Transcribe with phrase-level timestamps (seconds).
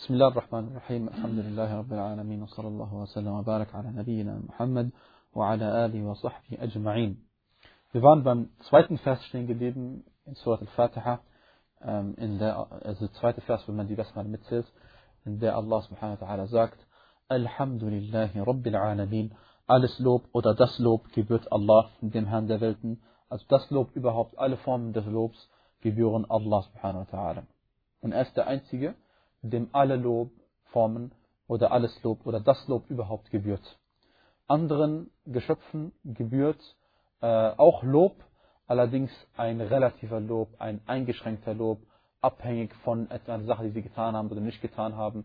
[0.00, 4.88] بسم الله الرحمن الرحيم الحمد لله رب العالمين وصلى الله وسلم وبارك على نبينا Muhammad
[5.34, 7.16] وعلى آله وصحبه أجمعين
[7.92, 11.20] Wir waren beim zweiten Vers stehen geblieben in Surat al-Fatiha,
[11.82, 14.72] ähm, in der, also der zweite Vers, wenn man die Basmala mitzählt,
[15.26, 16.78] in der Allah subhanahu wa ta'ala sagt,
[17.28, 19.34] Alhamdulillahi Rabbil Alamin,
[19.66, 24.38] alles Lob oder das Lob gebührt Allah, dem Herrn der Welten, also das Lob überhaupt,
[24.38, 25.50] alle Formen des Lobs
[25.82, 27.42] gebühren Allah subhanahu wa ta'ala.
[28.00, 28.94] Und er ist der Einzige,
[29.42, 31.12] dem alle Lobformen
[31.46, 33.78] oder alles Lob oder das Lob überhaupt gebührt.
[34.46, 36.60] Anderen Geschöpfen gebührt
[37.20, 38.16] äh, auch Lob,
[38.66, 41.80] allerdings ein relativer Lob, ein eingeschränkter Lob,
[42.20, 45.24] abhängig von einer Sache, die sie getan haben oder nicht getan haben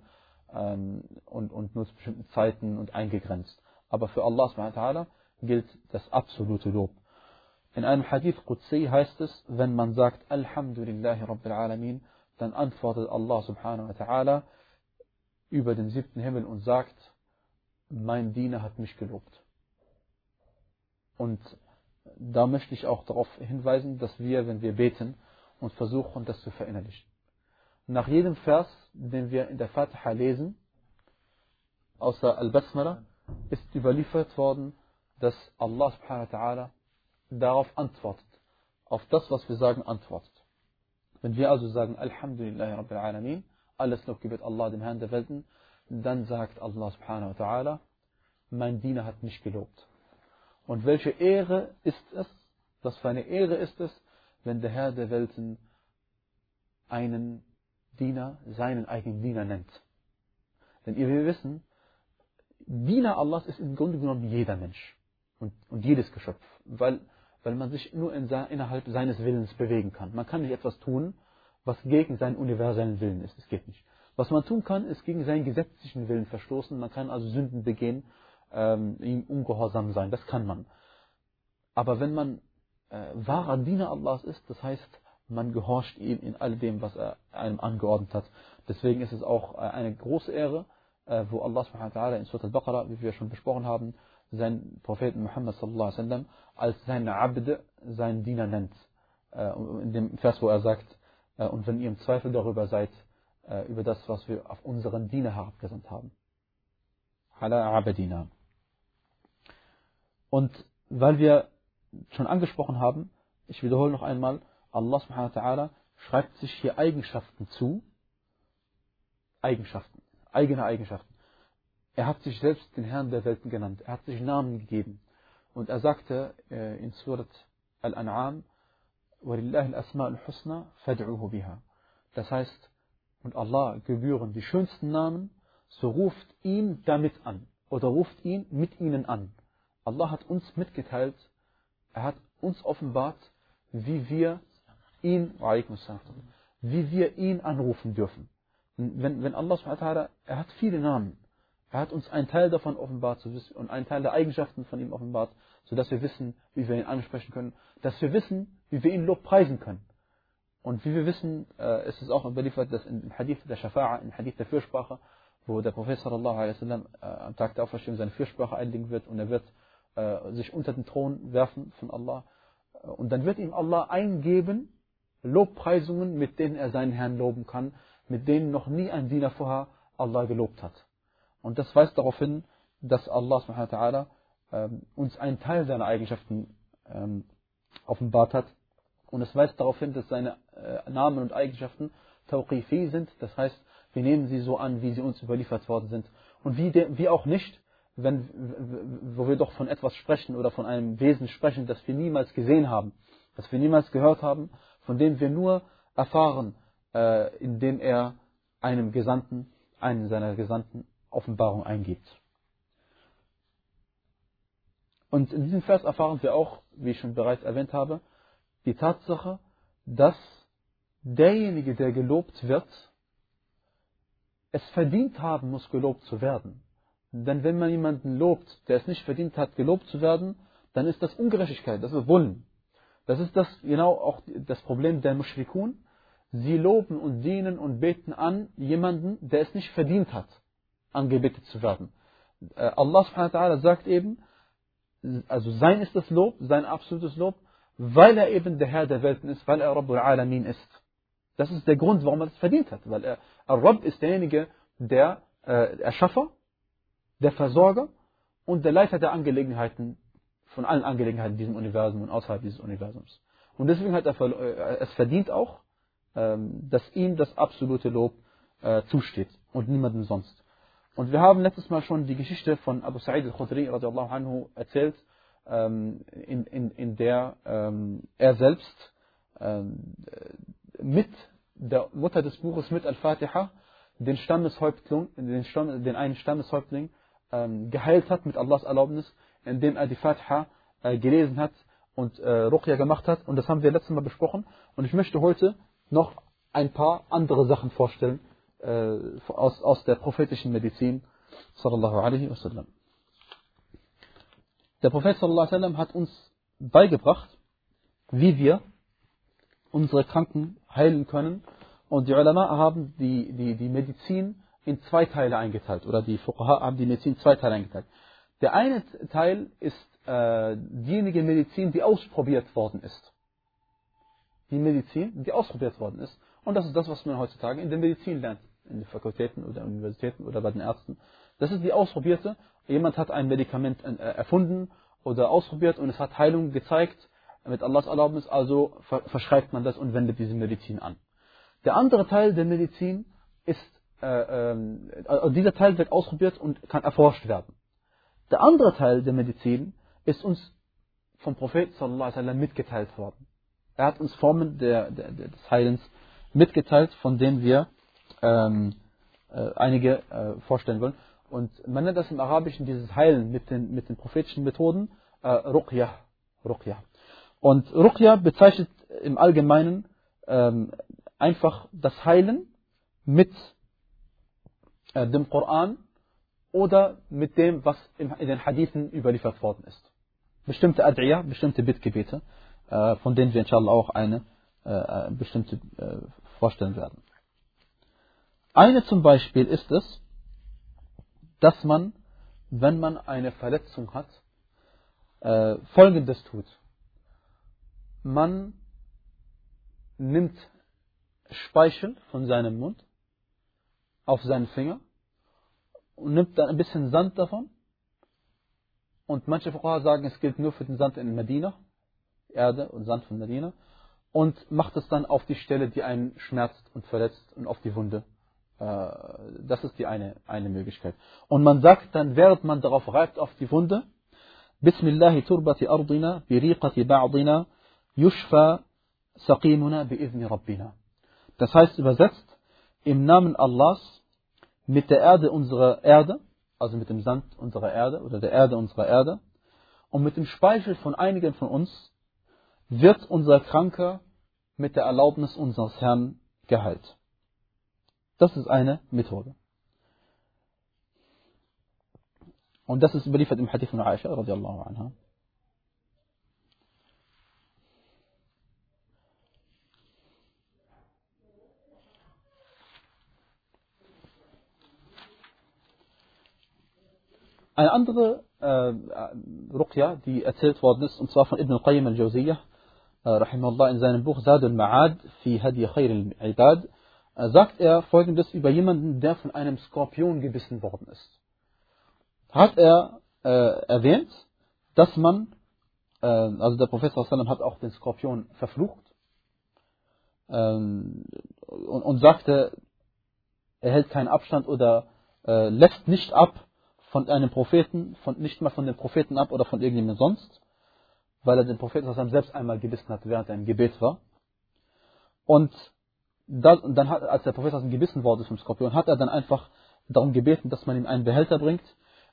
[0.53, 3.61] ähm, und, und nur zu bestimmten Zeiten und eingegrenzt.
[3.89, 5.05] Aber für Allah subhanahu
[5.41, 6.91] gilt das absolute Lob.
[7.75, 12.01] In einem Hadith Qudsi heißt es, wenn man sagt Alhamdulillahi Rabbil Alamin,
[12.37, 14.43] dann antwortet Allah subhanahu wa ta'ala
[15.49, 16.95] über den siebten Himmel und sagt,
[17.89, 19.41] mein Diener hat mich gelobt.
[21.17, 21.39] Und
[22.17, 25.15] da möchte ich auch darauf hinweisen, dass wir, wenn wir beten,
[25.59, 27.09] uns versuchen, das zu verinnerlichen.
[27.87, 30.57] Nach jedem Vers, den wir in der Fatiha lesen,
[31.99, 33.03] außer Al-Basmala,
[33.49, 34.73] ist überliefert worden,
[35.19, 36.69] dass Allah subhanahu wa ta'ala
[37.29, 38.25] darauf antwortet.
[38.85, 40.31] Auf das, was wir sagen, antwortet.
[41.25, 43.43] Wenn wir also sagen, Alhamdulillah Rabbil Alamin,
[43.77, 45.43] alles Lob gebet Allah, dem Herrn der Welten,
[45.89, 47.79] dann sagt Allah subhanahu wa ta'ala,
[48.51, 49.87] mein Diener hat mich gelobt.
[50.67, 52.27] Und welche Ehre ist es,
[52.83, 53.89] was für eine Ehre ist es,
[54.43, 55.57] wenn der Herr der Welten
[56.89, 57.43] einen
[57.99, 59.81] Diener, seinen eigenen Diener nennt.
[60.85, 61.63] Denn will wissen,
[62.67, 64.95] Diener Allahs ist im Grunde genommen jeder Mensch
[65.39, 66.99] und, und jedes Geschöpf, weil
[67.45, 70.13] weil man sich nur in, innerhalb seines Willens bewegen kann.
[70.15, 71.13] Man kann nicht etwas tun,
[71.63, 73.37] was gegen seinen universellen Willen ist.
[73.37, 73.85] Es geht nicht.
[74.15, 76.77] Was man tun kann, ist gegen seinen gesetzlichen Willen verstoßen.
[76.77, 78.03] Man kann also Sünden begehen,
[78.51, 80.09] ähm, ihm ungehorsam sein.
[80.09, 80.65] Das kann man.
[81.75, 82.41] Aber wenn man
[82.89, 87.17] äh, wahrer Diener Allahs ist, das heißt, man gehorcht ihm in all dem, was er
[87.31, 88.25] einem angeordnet hat.
[88.67, 90.65] Deswegen ist es auch äh, eine große Ehre,
[91.05, 93.93] äh, wo Allah subhanahu wa ta'ala in Surat al-Baqarah, wie wir schon besprochen haben,
[94.37, 96.25] seinen Propheten Muhammad sallallahu alaihi wasallam
[96.55, 98.73] als seinen Abd, seinen Diener nennt.
[99.31, 99.51] Äh,
[99.81, 100.85] in dem Vers, wo er sagt,
[101.37, 102.89] äh, und wenn ihr im Zweifel darüber seid,
[103.47, 106.11] äh, über das, was wir auf unseren Diener herabgesandt haben.
[107.39, 108.27] Ala Abedina.
[110.29, 110.51] Und
[110.89, 111.49] weil wir
[112.11, 113.09] schon angesprochen haben,
[113.47, 114.41] ich wiederhole noch einmal,
[114.71, 117.83] Allah subhanahu wa ta'ala schreibt sich hier Eigenschaften zu,
[119.41, 121.14] Eigenschaften, eigene Eigenschaften.
[121.96, 123.82] Er hat sich selbst den Herrn der Welten genannt.
[123.82, 125.00] Er hat sich Namen gegeben.
[125.54, 127.28] Und er sagte äh, in Surat
[127.82, 128.42] Al-An'am,
[129.24, 131.58] وَلِلَّهِ الْأَسْمَاءُ الْحُسْنَى فَادْعُوهُ بِهَا
[132.14, 132.70] Das heißt,
[133.22, 135.30] und Allah gebühren die schönsten Namen,
[135.68, 139.32] so ruft ihn damit an oder ruft ihn mit ihnen an.
[139.84, 141.16] Allah hat uns mitgeteilt,
[141.92, 143.18] er hat uns offenbart,
[143.72, 144.40] wie wir
[145.02, 145.34] ihn,
[146.60, 148.28] wie wir ihn anrufen dürfen.
[148.76, 151.18] Wenn, wenn Allah, er hat viele Namen.
[151.75, 155.29] er hat uns einen Teil davon offenbart und einen Teil der Eigenschaften von ihm offenbart,
[155.65, 159.23] sodass wir wissen, wie wir ihn ansprechen können, dass wir wissen, wie wir ihn Lob
[159.23, 159.83] preisen können.
[160.61, 164.17] Und wie wir wissen, äh, ist es auch überliefert, dass im Hadith der Shafa'a, im
[164.17, 164.99] Hadith der Fürsprache,
[165.47, 169.05] wo der Prophet sallallahu alaihi wasallam äh, am Tag der Auferstehung seine Fürsprache einlegen wird
[169.09, 169.43] und er wird
[169.95, 172.23] äh, sich unter den Thron werfen von Allah.
[172.83, 174.71] Und dann wird ihm Allah eingeben,
[175.23, 177.73] Lobpreisungen, mit denen er seinen Herrn loben kann,
[178.07, 179.67] mit denen noch nie ein Diener vorher
[179.97, 180.84] Allah gelobt hat.
[181.45, 182.43] Und das weist darauf hin,
[182.81, 184.07] dass Allah subhanahu
[184.51, 186.55] ähm, uns einen Teil seiner Eigenschaften
[186.91, 187.23] ähm,
[187.85, 188.47] offenbart hat.
[189.11, 191.91] Und es weist darauf hin, dass seine äh, Namen und Eigenschaften
[192.29, 193.11] tawqifi sind.
[193.19, 193.55] Das heißt,
[193.93, 196.09] wir nehmen sie so an, wie sie uns überliefert worden sind.
[196.43, 197.61] Und wie, wie auch nicht,
[197.95, 198.27] wenn,
[199.15, 202.71] wo wir doch von etwas sprechen oder von einem Wesen sprechen, das wir niemals gesehen
[202.71, 202.91] haben,
[203.35, 204.49] das wir niemals gehört haben,
[204.81, 205.61] von dem wir nur
[205.95, 206.55] erfahren,
[206.95, 208.15] äh, indem er
[208.61, 212.07] einem Gesandten, einen seiner Gesandten Offenbarung eingibt.
[215.09, 218.01] Und in diesem Vers erfahren wir auch, wie ich schon bereits erwähnt habe,
[218.65, 219.39] die Tatsache,
[219.85, 220.17] dass
[221.03, 222.67] derjenige, der gelobt wird,
[224.51, 226.61] es verdient haben muss, gelobt zu werden.
[227.11, 230.35] Denn wenn man jemanden lobt, der es nicht verdient hat, gelobt zu werden,
[230.73, 232.45] dann ist das Ungerechtigkeit, das ist Wollen.
[233.05, 235.77] Das ist das genau auch das Problem der Mushrikun.
[236.31, 240.27] Sie loben und dienen und beten an jemanden, der es nicht verdient hat
[240.95, 241.91] angebetet zu werden.
[242.55, 244.17] Äh, Allah subhanahu wa ta'ala sagt eben,
[245.27, 247.35] also sein ist das Lob, sein absolutes Lob,
[247.77, 250.83] weil er eben der Herr der Welten ist, weil er Rabbul Alamin ist.
[251.37, 254.47] Das ist der Grund, warum er es verdient hat, weil er, Rabb ist derjenige,
[254.77, 256.29] der äh, Erschaffer,
[257.19, 257.89] der Versorger
[258.45, 259.97] und der Leiter der Angelegenheiten,
[260.47, 263.21] von allen Angelegenheiten in diesem Universum und außerhalb dieses Universums.
[263.57, 265.59] Und deswegen hat er äh, es verdient auch,
[266.15, 268.13] ähm, dass ihm das absolute Lob
[268.61, 270.44] äh, zusteht und niemandem sonst.
[270.95, 274.95] Und wir haben letztes Mal schon die Geschichte von Abu Sa'id al-Khudri anhu erzählt,
[275.45, 278.93] ähm, in, in, in der ähm, er selbst
[279.39, 279.93] ähm,
[280.81, 281.09] mit
[281.55, 283.51] der Mutter des Buches, mit Al-Fatiha,
[283.99, 286.89] den Stammeshäuptling, den, Stamm, den einen Stammeshäuptling
[287.69, 289.13] geheilt hat mit Allahs Erlaubnis,
[289.43, 290.47] indem er die Fatiha
[290.83, 291.51] äh, gelesen hat
[291.95, 293.27] und äh, Ruqya gemacht hat.
[293.27, 294.45] Und das haben wir letztes Mal besprochen.
[294.75, 295.55] Und ich möchte heute
[295.89, 296.13] noch
[296.53, 298.19] ein paar andere Sachen vorstellen,
[298.65, 301.03] aus, aus der prophetischen Medizin.
[304.83, 306.09] Der Prophet sallallahu hat uns
[306.59, 307.29] beigebracht,
[308.11, 308.61] wie wir
[309.71, 311.43] unsere Kranken heilen können.
[311.89, 315.85] Und die Ulama haben die, die, die Medizin in zwei Teile eingeteilt.
[315.85, 317.85] Oder die Fuqaha haben die Medizin in zwei Teile eingeteilt.
[318.41, 319.75] Der eine Teil ist
[320.07, 323.13] äh, diejenige Medizin, die ausprobiert worden ist.
[324.49, 326.19] Die Medizin, die ausprobiert worden ist.
[326.43, 328.39] Und das ist das, was man heutzutage in der Medizin lernt
[328.69, 330.97] in den Fakultäten oder Universitäten oder bei den Ärzten.
[331.39, 332.35] Das ist die ausprobierte.
[332.67, 334.71] Jemand hat ein Medikament äh, erfunden
[335.03, 337.09] oder ausprobiert und es hat Heilung gezeigt
[337.47, 340.95] mit Allahs Erlaubnis, also verschreibt man das und wendet diese Medizin an.
[341.63, 343.05] Der andere Teil der Medizin
[343.45, 343.59] ist,
[344.01, 347.53] äh, äh, dieser Teil wird ausprobiert und kann erforscht werden.
[348.31, 349.73] Der andere Teil der Medizin
[350.05, 350.51] ist uns
[351.19, 353.27] vom Prophet sallallahu alaihi mitgeteilt worden.
[353.77, 355.81] Er hat uns Formen der, der, des Heilens
[356.33, 357.67] mitgeteilt, von denen wir
[358.25, 358.75] ähm,
[359.29, 360.95] äh, einige äh, vorstellen wollen.
[361.29, 364.89] Und man nennt das im Arabischen dieses Heilen mit den, mit den prophetischen Methoden
[365.21, 365.89] äh, Ruqya.
[366.43, 366.83] Ruqya.
[367.39, 368.69] Und Ruqya bezeichnet
[369.01, 369.85] im Allgemeinen
[370.27, 370.71] ähm,
[371.19, 372.47] einfach das Heilen
[373.05, 373.31] mit
[374.93, 375.77] äh, dem Koran
[376.51, 379.91] oder mit dem, was in, in den Hadithen überliefert worden ist.
[380.45, 382.21] Bestimmte Ad'iyah, bestimmte Bittgebete,
[382.69, 384.23] äh, von denen wir inshallah auch eine
[384.63, 385.97] äh, bestimmte äh,
[386.39, 387.01] vorstellen werden.
[388.55, 390.01] Eine zum Beispiel ist es,
[391.41, 391.91] dass man,
[392.49, 394.07] wenn man eine Verletzung hat,
[395.19, 396.45] äh, Folgendes tut.
[398.01, 398.53] Man
[399.97, 400.37] nimmt
[401.29, 402.81] Speichel von seinem Mund
[404.05, 404.79] auf seinen Finger
[405.95, 407.49] und nimmt dann ein bisschen Sand davon.
[409.05, 411.55] Und manche Fuqaha sagen, es gilt nur für den Sand in Medina,
[412.29, 413.51] Erde und Sand von Medina,
[414.13, 417.75] und macht es dann auf die Stelle, die einen schmerzt und verletzt und auf die
[417.75, 418.05] Wunde
[418.57, 420.95] das ist die eine, eine Möglichkeit.
[421.27, 423.83] Und man sagt dann, während man darauf reibt auf die Wunde,
[424.61, 427.45] Bismillahi turbati ardina, biriqati ba'dina,
[427.95, 428.63] yushfa
[429.27, 430.73] saqimuna bi'izni rabbina.
[431.37, 432.37] Das heißt übersetzt,
[432.83, 434.01] im Namen Allahs,
[434.67, 436.19] mit der Erde unserer Erde,
[436.57, 439.19] also mit dem Sand unserer Erde oder der Erde unserer Erde,
[439.89, 441.91] und mit dem Speichel von einigen von uns,
[442.69, 443.99] wird unser Kranker
[444.57, 446.97] mit der Erlaubnis unseres Herrn geheilt.
[448.17, 449.35] Das ist eine Methode.
[452.65, 454.91] Und das ist überliefert im Hadith von Aisha radiallahu anha.
[467.57, 468.73] Eine andere äh,
[469.53, 472.37] Ruqya, die erzählt worden ist, und zwar von Ibn al-Qayyim al-Jawziyah,
[473.05, 476.67] äh, in seinem Buch Zad al-Ma'ad fi Hadi Khair al-Ibad,
[477.15, 481.19] sagt er folgendes über jemanden, der von einem Skorpion gebissen worden ist.
[482.29, 484.11] Hat er äh, erwähnt,
[484.75, 485.33] dass man,
[486.01, 488.83] äh, also der Prophet sallam hat auch den Skorpion verflucht
[490.29, 491.05] ähm,
[491.47, 492.51] und, und, sagte,
[493.61, 494.87] er hält keinen Abstand oder
[495.25, 496.45] äh, lässt nicht ab
[496.91, 500.41] von einem Propheten, von, nicht mal von den Propheten ab oder von irgendjemandem sonst,
[501.23, 503.99] weil er den Propheten sallam selbst einmal gebissen hat, während er im Gebet war.
[505.25, 505.53] Und
[506.27, 509.49] das, und dann hat, als der Prophet gebissen ist vom Skorpion, hat er dann einfach
[509.87, 511.63] darum gebeten, dass man ihm einen Behälter bringt.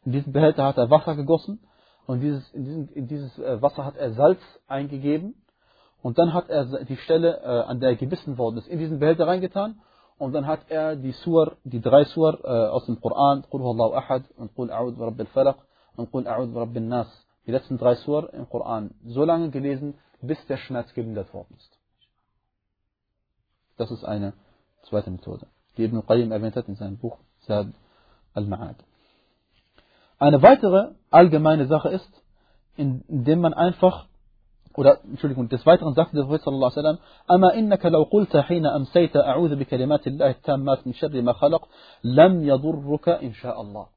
[0.04, 1.60] In diesen Behälter hat er Wasser gegossen
[2.06, 5.34] und dieses, in, diesen, in dieses äh, Wasser hat er Salz eingegeben
[6.02, 8.98] und dann hat er die Stelle, äh, an der er gebissen worden ist, in diesen
[8.98, 9.80] Behälter reingetan
[10.18, 13.94] und dann hat er die Sur, die drei Sur äh, aus dem Koran, Qul Allahu
[13.94, 15.56] Ahad und Qul A'ud Rabbil Falaq
[15.96, 17.08] und Qul A'ud Rabbil Nas,
[17.46, 21.81] die letzten drei Sur im Koran, so lange gelesen, bis der Schmerz gelindert worden ist.
[23.82, 24.32] Das ist eine
[24.88, 25.46] zweite Methode,
[25.76, 27.66] die Ibn Qayyim erwähnt hat in seinem Buch Sad
[28.32, 28.76] al-Ma'ad.
[30.20, 32.12] Eine weitere allgemeine Sache ist,
[32.76, 34.06] indem man einfach
[34.74, 38.72] oder Entschuldigung, des Weiteren sagte der Prophet sallallahu alaihi wasallam, "Amma innaka law qulta hina
[38.72, 41.62] amsayta a'udhu bi kalimati Allahi tammat min sharri ma khalaq,
[42.02, 43.88] lam yadurruka insha Allah."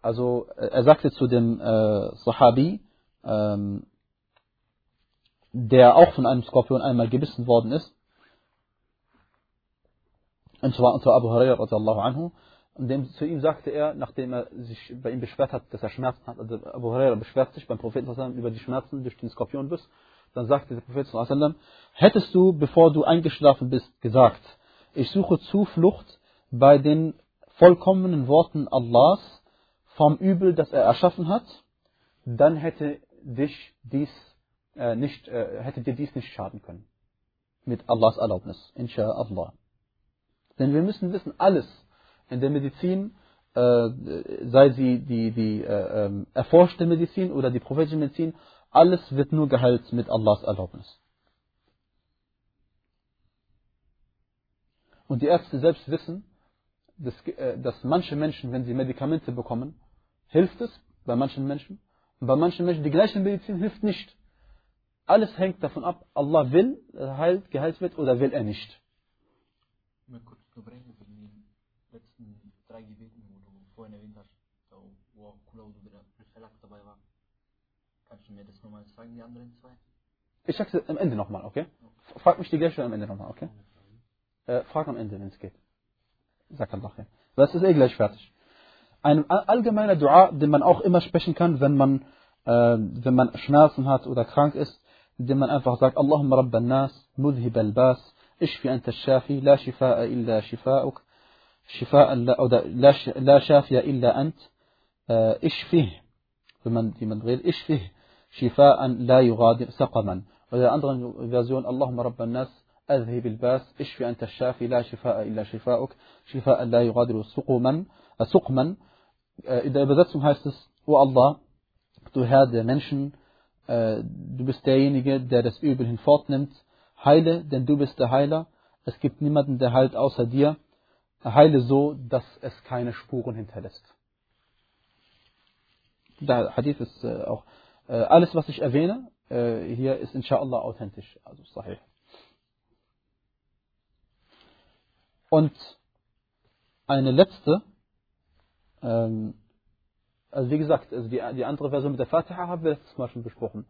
[0.00, 2.80] Also äh, er sagte zu dem äh, Sahabi,
[3.22, 3.84] ähm,
[5.52, 7.94] der auch von einem Skorpion einmal gebissen worden ist,
[10.62, 12.30] und zwar, und zwar Abu Hurairah radiallahu anhu,
[12.76, 16.26] dem, zu ihm sagte er, nachdem er sich bei ihm beschwert hat, dass er Schmerzen
[16.26, 19.86] hat, also Abu Hurairah beschwert sich beim Propheten über die Schmerzen durch den Skorpionbiss,
[20.34, 21.56] dann sagte der Prophet sallam,
[21.92, 24.40] hättest du, bevor du eingeschlafen bist, gesagt,
[24.94, 27.14] ich suche Zuflucht bei den
[27.58, 29.42] vollkommenen Worten Allahs
[29.96, 31.44] vom Übel, das er erschaffen hat,
[32.24, 34.10] dann hätte dich dies
[34.76, 36.86] äh, nicht, äh, hätte dir dies nicht schaden können.
[37.64, 39.52] Mit Allahs Erlaubnis, inshallah.
[40.60, 41.66] Denn wir müssen wissen, alles
[42.28, 43.16] in der Medizin,
[43.54, 43.88] äh,
[44.44, 48.34] sei sie die, die äh, ähm, erforschte Medizin oder die prophetische Medizin,
[48.70, 50.86] alles wird nur geheilt mit Allahs Erlaubnis.
[55.08, 56.24] Und die Ärzte selbst wissen,
[56.98, 59.80] dass, äh, dass manche Menschen, wenn sie Medikamente bekommen,
[60.28, 60.70] hilft es
[61.06, 61.80] bei manchen Menschen.
[62.20, 64.14] Und bei manchen Menschen die gleiche Medizin hilft nicht.
[65.06, 68.78] Alles hängt davon ab, Allah will, heilt, geheilt wird oder will er nicht.
[70.54, 71.30] Unterbrechen für die
[71.92, 74.28] letzten drei Gebeten, wo du vorhin erwähnt hast,
[75.14, 75.72] wo auch Kulau
[76.34, 76.98] Falak dabei war.
[78.08, 79.70] Kannst du mir das nochmal sagen, die anderen zwei?
[80.46, 81.66] Ich sag's am Ende nochmal, okay?
[82.16, 83.48] Frag mich die gleiche am Ende nochmal, okay?
[84.46, 85.54] Äh, frag am Ende, wenn es geht.
[86.50, 86.92] Sag Allah.
[87.36, 88.32] Das ist eh gleich fertig.
[89.02, 92.02] Ein allgemeiner Dua, den man auch immer sprechen kann, wenn man,
[92.44, 94.82] äh, wenn man Schmerzen hat oder krank ist,
[95.16, 100.40] indem man einfach sagt, Allahumma Rabban Nas, Mudhib al-Bas, اشفي أنت الشافي؟ لا شفاء إلا
[100.40, 100.94] شفاءك
[101.78, 102.32] شفاء لا,
[102.64, 104.36] لا, لا شافي إلا أنت.
[105.10, 105.88] آه، اشفه
[106.64, 107.80] فمن من غير اشفه
[108.30, 110.22] شفاء لا يغادر سقما.
[110.52, 112.48] وإذا أندغن فيزيون اللهم رب الناس
[112.90, 113.74] أذهب الباس.
[113.80, 115.88] اشفي أنت الشافي؟ لا شفاء إلا شفاءك
[116.26, 117.84] شفاء لا يغادر سقما.
[118.20, 118.76] آه، سقما.
[119.46, 121.40] آه، إذا übersetzung heißt es O Allah
[122.12, 123.12] du Herr der Menschen
[123.68, 126.52] du bist derjenige der das Übel hinfortnimmt
[127.04, 128.46] Heile, denn du bist der Heiler.
[128.84, 130.56] Es gibt niemanden, der heilt außer dir.
[131.22, 133.84] Heile so, dass es keine Spuren hinterlässt.
[136.20, 137.44] Der Hadith ist auch,
[137.86, 141.78] alles was ich erwähne, hier ist inshallah authentisch, also sahih.
[145.30, 145.52] Und
[146.86, 147.62] eine letzte,
[148.82, 149.34] ähm,
[150.30, 153.08] also wie gesagt, also die, die andere Version mit der Fatiha haben wir letztes Mal
[153.08, 153.64] schon besprochen.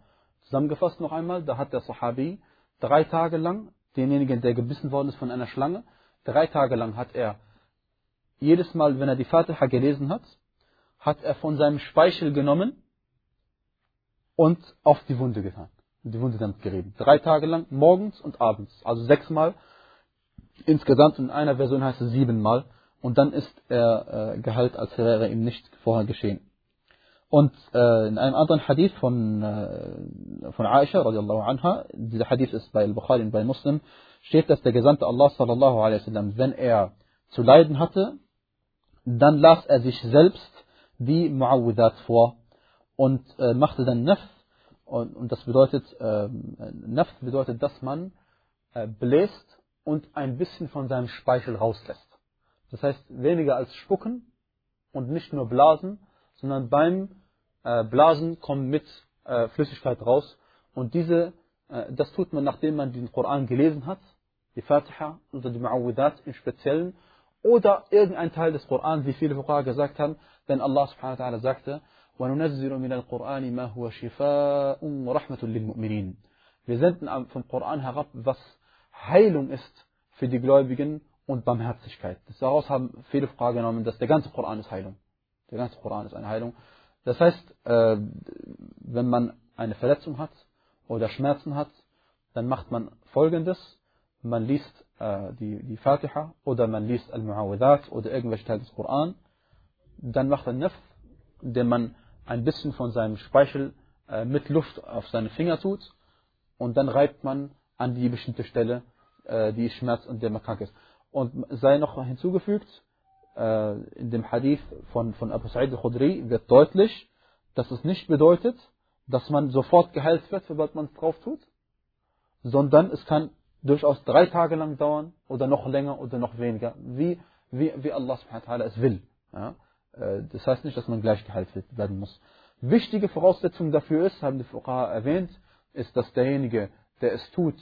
[0.44, 2.40] Zusammengefasst noch einmal, da hat der Sahabi
[2.80, 5.84] drei Tage lang, denjenigen, der gebissen worden ist von einer Schlange,
[6.24, 7.36] drei Tage lang hat er
[8.38, 10.22] jedes Mal, wenn er die Fatiha gelesen hat,
[10.98, 12.82] hat er von seinem Speichel genommen
[14.36, 15.68] und auf die Wunde getan.
[16.02, 16.94] Die Wunde damit gerieben.
[16.96, 18.72] Drei Tage lang, morgens und abends.
[18.84, 19.54] Also sechsmal
[20.64, 21.18] insgesamt.
[21.18, 22.64] In einer Version heißt es siebenmal.
[23.02, 26.49] Und dann ist er äh, geheilt, als wäre ihm nicht vorher geschehen.
[27.30, 32.72] Und äh, in einem anderen Hadith von, äh, von Aisha radiallahu anha, dieser Hadith ist
[32.72, 33.80] bei Al-Bukhari und bei Muslim,
[34.22, 36.92] steht, dass der Gesandte Allah sallallahu alaihi wasallam, wenn er
[37.30, 38.18] zu leiden hatte,
[39.04, 40.50] dann las er sich selbst
[40.98, 42.36] die Mu'awwidat vor
[42.96, 44.28] und äh, machte dann Nafs.
[44.84, 46.28] Und, und das bedeutet, äh,
[46.86, 48.12] Nafs bedeutet, dass man
[48.74, 52.08] äh, bläst und ein bisschen von seinem Speichel rauslässt.
[52.72, 54.32] Das heißt, weniger als spucken
[54.92, 56.00] und nicht nur blasen,
[56.34, 57.19] sondern beim
[57.64, 58.84] äh, Blasen kommen mit
[59.24, 60.38] äh, Flüssigkeit raus.
[60.74, 61.32] Und diese,
[61.68, 64.00] äh, das tut man, nachdem man den Koran gelesen hat,
[64.56, 66.94] die Fatiha oder die Ma'awudat im Speziellen,
[67.42, 70.16] oder irgendein Teil des Koran, wie viele Fuqa gesagt haben,
[70.48, 71.80] denn Allah subhanahu wa ta'ala sagte,
[72.18, 76.16] وَنُنَزِّلُ مِنَ الْقُرْآنِ مَا هُوَ شِفَاءٌ وَرَحْمَةٌ لِلْمُؤْمِنِينَ
[76.66, 78.38] Wir senden vom Koran herab, was
[78.92, 82.18] Heilung ist für die Gläubigen und Barmherzigkeit.
[82.40, 84.96] Daraus haben viele Fuqa genommen, dass der ganze Koran ist Heilung.
[85.50, 86.54] Der ganze Koran ist eine Heilung.
[87.04, 87.96] Das heißt, äh,
[88.78, 90.30] wenn man eine Verletzung hat
[90.88, 91.70] oder Schmerzen hat,
[92.34, 93.58] dann macht man folgendes.
[94.22, 99.14] Man liest äh, die, die Fatiha oder man liest Al-Mu'awidat oder irgendwelche Teile des Koran.
[99.98, 100.72] Dann macht man Naf,
[101.40, 101.94] indem man
[102.26, 103.74] ein bisschen von seinem Speichel
[104.08, 105.80] äh, mit Luft auf seine Finger tut
[106.58, 108.82] und dann reibt man an die bestimmte Stelle,
[109.26, 110.74] die Schmerz und der man krank ist.
[111.10, 112.66] Und sei noch hinzugefügt,
[113.36, 114.60] in dem Hadith
[114.92, 117.10] von, von Abu Sa'id al-Khudri wird deutlich,
[117.54, 118.56] dass es nicht bedeutet,
[119.06, 121.40] dass man sofort geheilt wird, sobald man es drauf tut,
[122.42, 123.30] sondern es kann
[123.62, 127.20] durchaus drei Tage lang dauern oder noch länger oder noch weniger, wie,
[127.50, 129.02] wie, wie Allah subhanahu es will.
[129.32, 129.54] Ja?
[130.32, 132.20] Das heißt nicht, dass man gleich geheilt werden muss.
[132.60, 135.30] Wichtige Voraussetzung dafür ist, haben die Fuqaha erwähnt,
[135.72, 136.70] ist, dass derjenige,
[137.00, 137.56] der es tut,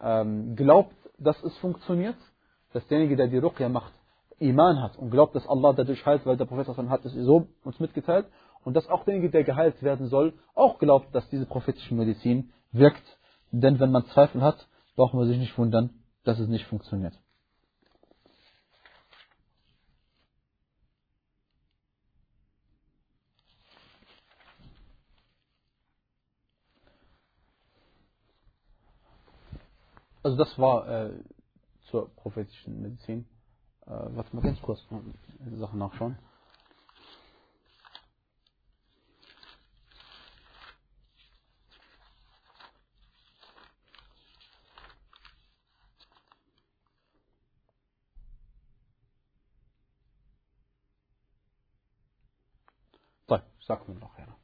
[0.00, 2.16] ähm, glaubt, dass es funktioniert,
[2.72, 3.92] dass derjenige, der die Ruqya macht,
[4.42, 7.80] Iman hat und glaubt, dass Allah dadurch heilt, weil der Prophet hat es so uns
[7.80, 8.26] mitgeteilt,
[8.64, 13.02] und dass auch derjenige, der geheilt werden soll, auch glaubt, dass diese prophetische Medizin wirkt.
[13.50, 15.90] Denn wenn man Zweifel hat, braucht man sich nicht wundern,
[16.24, 17.18] dass es nicht funktioniert.
[30.22, 31.10] Also das war äh,
[31.90, 33.26] zur prophetischen Medizin
[33.86, 34.80] äh, warte mal ganz kurz,
[35.58, 36.18] Sachen nachschauen.
[53.28, 54.36] So, sag mir noch, Herr.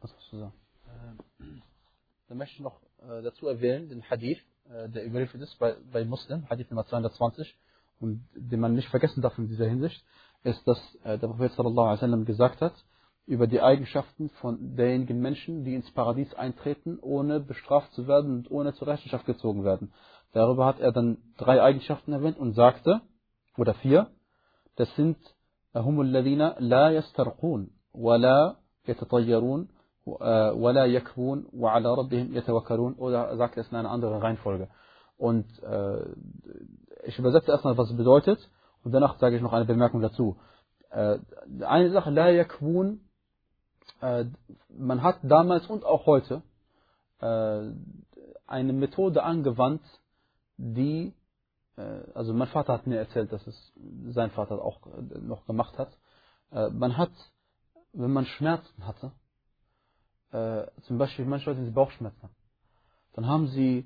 [0.00, 0.54] Was hast du sagen?
[1.40, 1.62] Ähm,
[2.28, 6.05] da möchte ich noch äh, dazu erwähnen, den Hadith, äh, der überliefert ist bei, bei
[6.05, 7.55] Muslim, Hadith Nummer 220,
[7.99, 10.03] und den man nicht vergessen darf in dieser Hinsicht,
[10.43, 12.73] ist, dass äh, der Prophet sallallahu alaihi wasallam gesagt hat,
[13.25, 18.51] über die Eigenschaften von derjenigen Menschen, die ins Paradies eintreten, ohne bestraft zu werden und
[18.51, 19.93] ohne zur Rechenschaft gezogen werden.
[20.33, 23.01] Darüber hat er dann drei Eigenschaften erwähnt und sagte,
[23.55, 24.07] oder vier,
[24.75, 25.17] das sind
[25.75, 28.55] هم الذين لا يسترقون ولا
[28.87, 29.67] يتطيرون
[30.07, 34.67] ولا يكفون وعلى ربهم يتوكلون oder sagt es in einer anderen Reihenfolge.
[35.17, 36.05] Und äh,
[37.05, 38.39] ich übersetze erstmal, was es bedeutet
[38.83, 40.37] und danach sage ich noch eine Bemerkung dazu.
[40.89, 41.19] Äh,
[41.61, 43.01] eine Sache, la yakun,
[44.01, 44.25] äh,
[44.69, 46.43] man hat damals und auch heute
[47.19, 47.71] äh,
[48.45, 49.83] eine Methode angewandt,
[50.57, 51.13] die
[52.13, 53.73] also mein Vater hat mir erzählt, dass es
[54.09, 54.79] sein Vater auch
[55.19, 55.89] noch gemacht hat.
[56.51, 57.09] Man hat,
[57.93, 59.11] wenn man Schmerzen hatte,
[60.30, 62.28] zum Beispiel manche Leute, die Bauchschmerzen
[63.18, 63.84] dann haben sie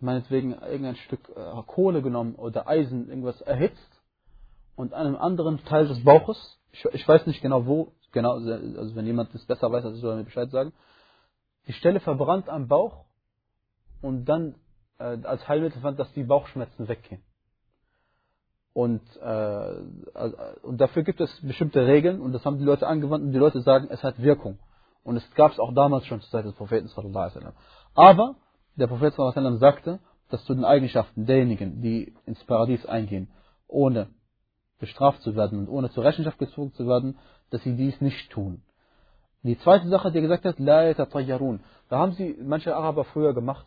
[0.00, 1.34] meinetwegen irgendein Stück
[1.66, 4.02] Kohle genommen oder Eisen, irgendwas erhitzt
[4.76, 9.06] und einem anderen Teil des Bauches, ich, ich weiß nicht genau wo, genau, also wenn
[9.06, 10.74] jemand das besser weiß, also soll er mir Bescheid sagen,
[11.66, 13.06] die Stelle verbrannt am Bauch
[14.02, 14.56] und dann
[14.98, 17.22] äh, als Heilmittel fand, dass die Bauchschmerzen weggehen.
[18.74, 19.74] Und, äh,
[20.62, 23.62] und dafür gibt es bestimmte Regeln und das haben die Leute angewandt und die Leute
[23.62, 24.58] sagen, es hat Wirkung.
[25.04, 27.52] Und es gab es auch damals schon zur Zeit des Propheten wasallam.
[27.94, 28.36] Aber
[28.76, 33.28] der Prophet wasallam sagte, dass zu den Eigenschaften derjenigen, die ins Paradies eingehen,
[33.68, 34.08] ohne
[34.78, 37.18] bestraft zu werden und ohne zur Rechenschaft gezogen zu werden,
[37.50, 38.62] dass sie dies nicht tun.
[39.42, 41.60] Die zweite Sache, die er gesagt hat, la yatatayyarun.
[41.88, 43.66] Da haben sie manche Araber früher gemacht,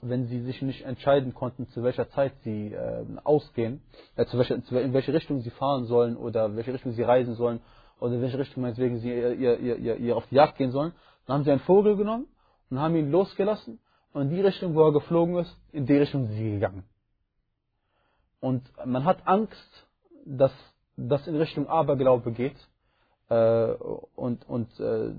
[0.00, 3.82] wenn sie sich nicht entscheiden konnten, zu welcher Zeit sie äh, ausgehen,
[4.16, 7.34] äh, zu welcher, in welche Richtung sie fahren sollen oder in welche Richtung sie reisen
[7.34, 7.60] sollen
[8.00, 10.92] oder in welche Richtung meinetwegen sie ihr, ihr, ihr, ihr auf die Jagd gehen sollen,
[11.26, 12.26] dann haben sie einen Vogel genommen
[12.70, 13.78] und haben ihn losgelassen
[14.12, 16.84] und in die Richtung, wo er geflogen ist, in die Richtung sind sie gegangen.
[18.40, 19.86] Und man hat Angst,
[20.24, 20.52] dass
[20.96, 22.56] das in Richtung Aberglaube geht
[23.28, 23.72] äh,
[24.14, 25.12] und, und äh,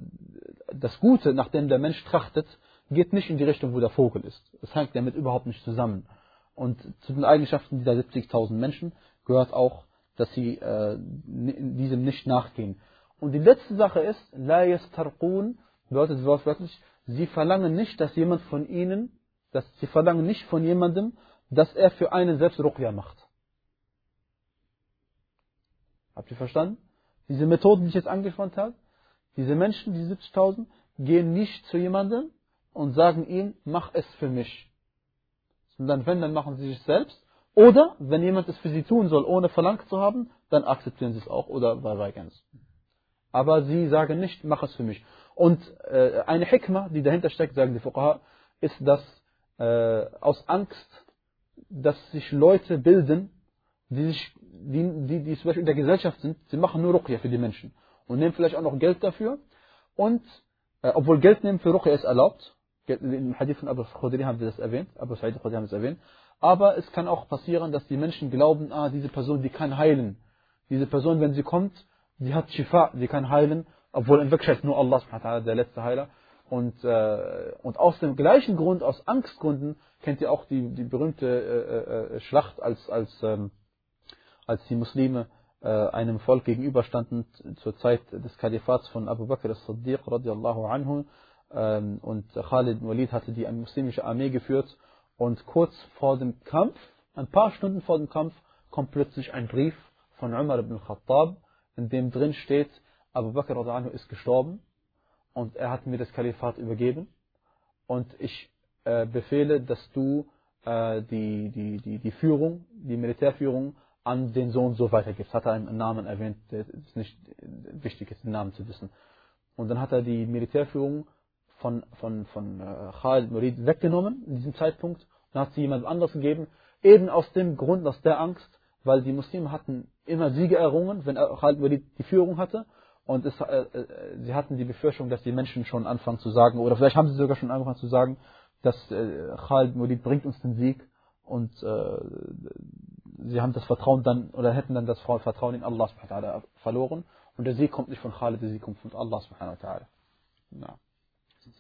[0.74, 2.48] das Gute, nachdem der Mensch trachtet,
[2.90, 4.42] geht nicht in die Richtung, wo der Vogel ist.
[4.62, 6.08] Das hängt damit überhaupt nicht zusammen.
[6.56, 8.94] Und zu den Eigenschaften dieser 70.000 Menschen
[9.26, 9.86] gehört auch,
[10.20, 12.82] dass sie äh, diesem nicht nachgehen.
[13.22, 16.78] Und die letzte Sache ist, la yastarqun, bedeutet wortwörtlich,
[17.08, 19.18] sie verlangen nicht, dass jemand von ihnen,
[19.54, 21.18] dass sie verlangen nicht von jemandem,
[21.50, 23.18] dass er für einen selbst Ruqya macht.
[26.18, 26.78] Habt ihr verstanden?
[27.30, 28.74] Diese Methoden, die ich jetzt angespannt habe,
[29.38, 30.66] diese Menschen, die 70.000,
[30.98, 32.30] gehen nicht zu jemandem
[32.74, 34.70] und sagen ihm, mach es für mich.
[35.78, 37.18] Sondern wenn, dann machen sie es selbst.
[37.60, 41.20] Oder, wenn jemand es für sie tun soll, ohne verlangt zu haben, dann akzeptieren sie
[41.20, 42.46] es auch oder verweigern es.
[43.34, 45.04] Aber sie sagen nicht, mach es für mich.
[45.36, 48.22] Und äh, eine Hikmah, die dahinter steckt, sagen die Fuqaha,
[48.62, 49.04] ist, dass
[49.58, 50.90] äh, aus Angst,
[51.70, 53.30] dass sich Leute bilden,
[53.90, 57.18] die, sich, die, die, die zum Beispiel in der Gesellschaft sind, sie machen nur Ruqya
[57.18, 57.74] für die Menschen
[58.08, 59.38] und nehmen vielleicht auch noch Geld dafür.
[59.98, 60.24] Und
[60.82, 62.56] äh, obwohl Geld nehmen für Ruqya ist erlaubt,
[62.88, 66.00] im Hadith von Abu Khudri haben wir das erwähnt, Abu Sa'id Khudri haben das erwähnt,
[66.40, 70.18] aber es kann auch passieren, dass die Menschen glauben, ah, diese Person, die kann heilen.
[70.70, 71.74] Diese Person, wenn sie kommt,
[72.18, 75.02] die hat Shifa, die kann heilen, obwohl in Wirklichkeit nur Allah
[75.40, 76.10] der letzte Heiler.
[76.50, 81.28] Und, äh, und aus dem gleichen Grund, aus Angstgründen, kennt ihr auch die, die berühmte
[81.28, 83.52] äh, äh, Schlacht, als, als, ähm,
[84.48, 85.28] als die Muslime
[85.62, 87.26] äh, einem Volk gegenüberstanden
[87.58, 91.06] zur Zeit des Kalifats von Abu Bakr as-Siddiq radiallahu anhu.
[91.52, 94.78] Ähm, und Khalid Walid hatte die muslimische Armee geführt.
[95.20, 96.80] Und kurz vor dem Kampf,
[97.14, 98.34] ein paar Stunden vor dem Kampf,
[98.70, 99.76] kommt plötzlich ein Brief
[100.18, 101.36] von Umar ibn Khattab,
[101.76, 102.70] in dem drin steht,
[103.12, 104.62] Abu Bakr anhu ist gestorben
[105.34, 107.10] und er hat mir das Kalifat übergeben
[107.86, 108.50] und ich
[108.86, 110.26] äh, befehle, dass du
[110.64, 115.34] äh, die, die, die, die Führung, die Militärführung an den Sohn so weitergibst.
[115.34, 118.90] Hat er einen Namen erwähnt, der ist nicht wichtig ist, den Namen zu wissen.
[119.58, 121.08] Und dann hat er die Militärführung
[121.60, 126.14] von, von, von äh, Khalid Murid weggenommen in diesem Zeitpunkt und hat sie jemand anderes
[126.14, 126.48] gegeben,
[126.82, 131.16] eben aus dem Grund, aus der Angst, weil die Muslime hatten immer Siege errungen, wenn
[131.16, 132.66] Khalid Murid die Führung hatte.
[133.06, 136.60] Und es, äh, äh, sie hatten die Befürchtung, dass die Menschen schon anfangen zu sagen,
[136.60, 138.18] oder vielleicht haben sie sogar schon angefangen zu sagen,
[138.62, 140.88] dass äh, Khalid Murid bringt uns den Sieg.
[141.24, 141.98] Und äh,
[143.28, 145.90] sie haben das Vertrauen dann, oder hätten dann das Vertrauen in Allah
[146.64, 147.04] verloren.
[147.38, 150.80] Und der Sieg kommt nicht von Khalid, der Sieg kommt von Allah subhanahu wa ta'ala.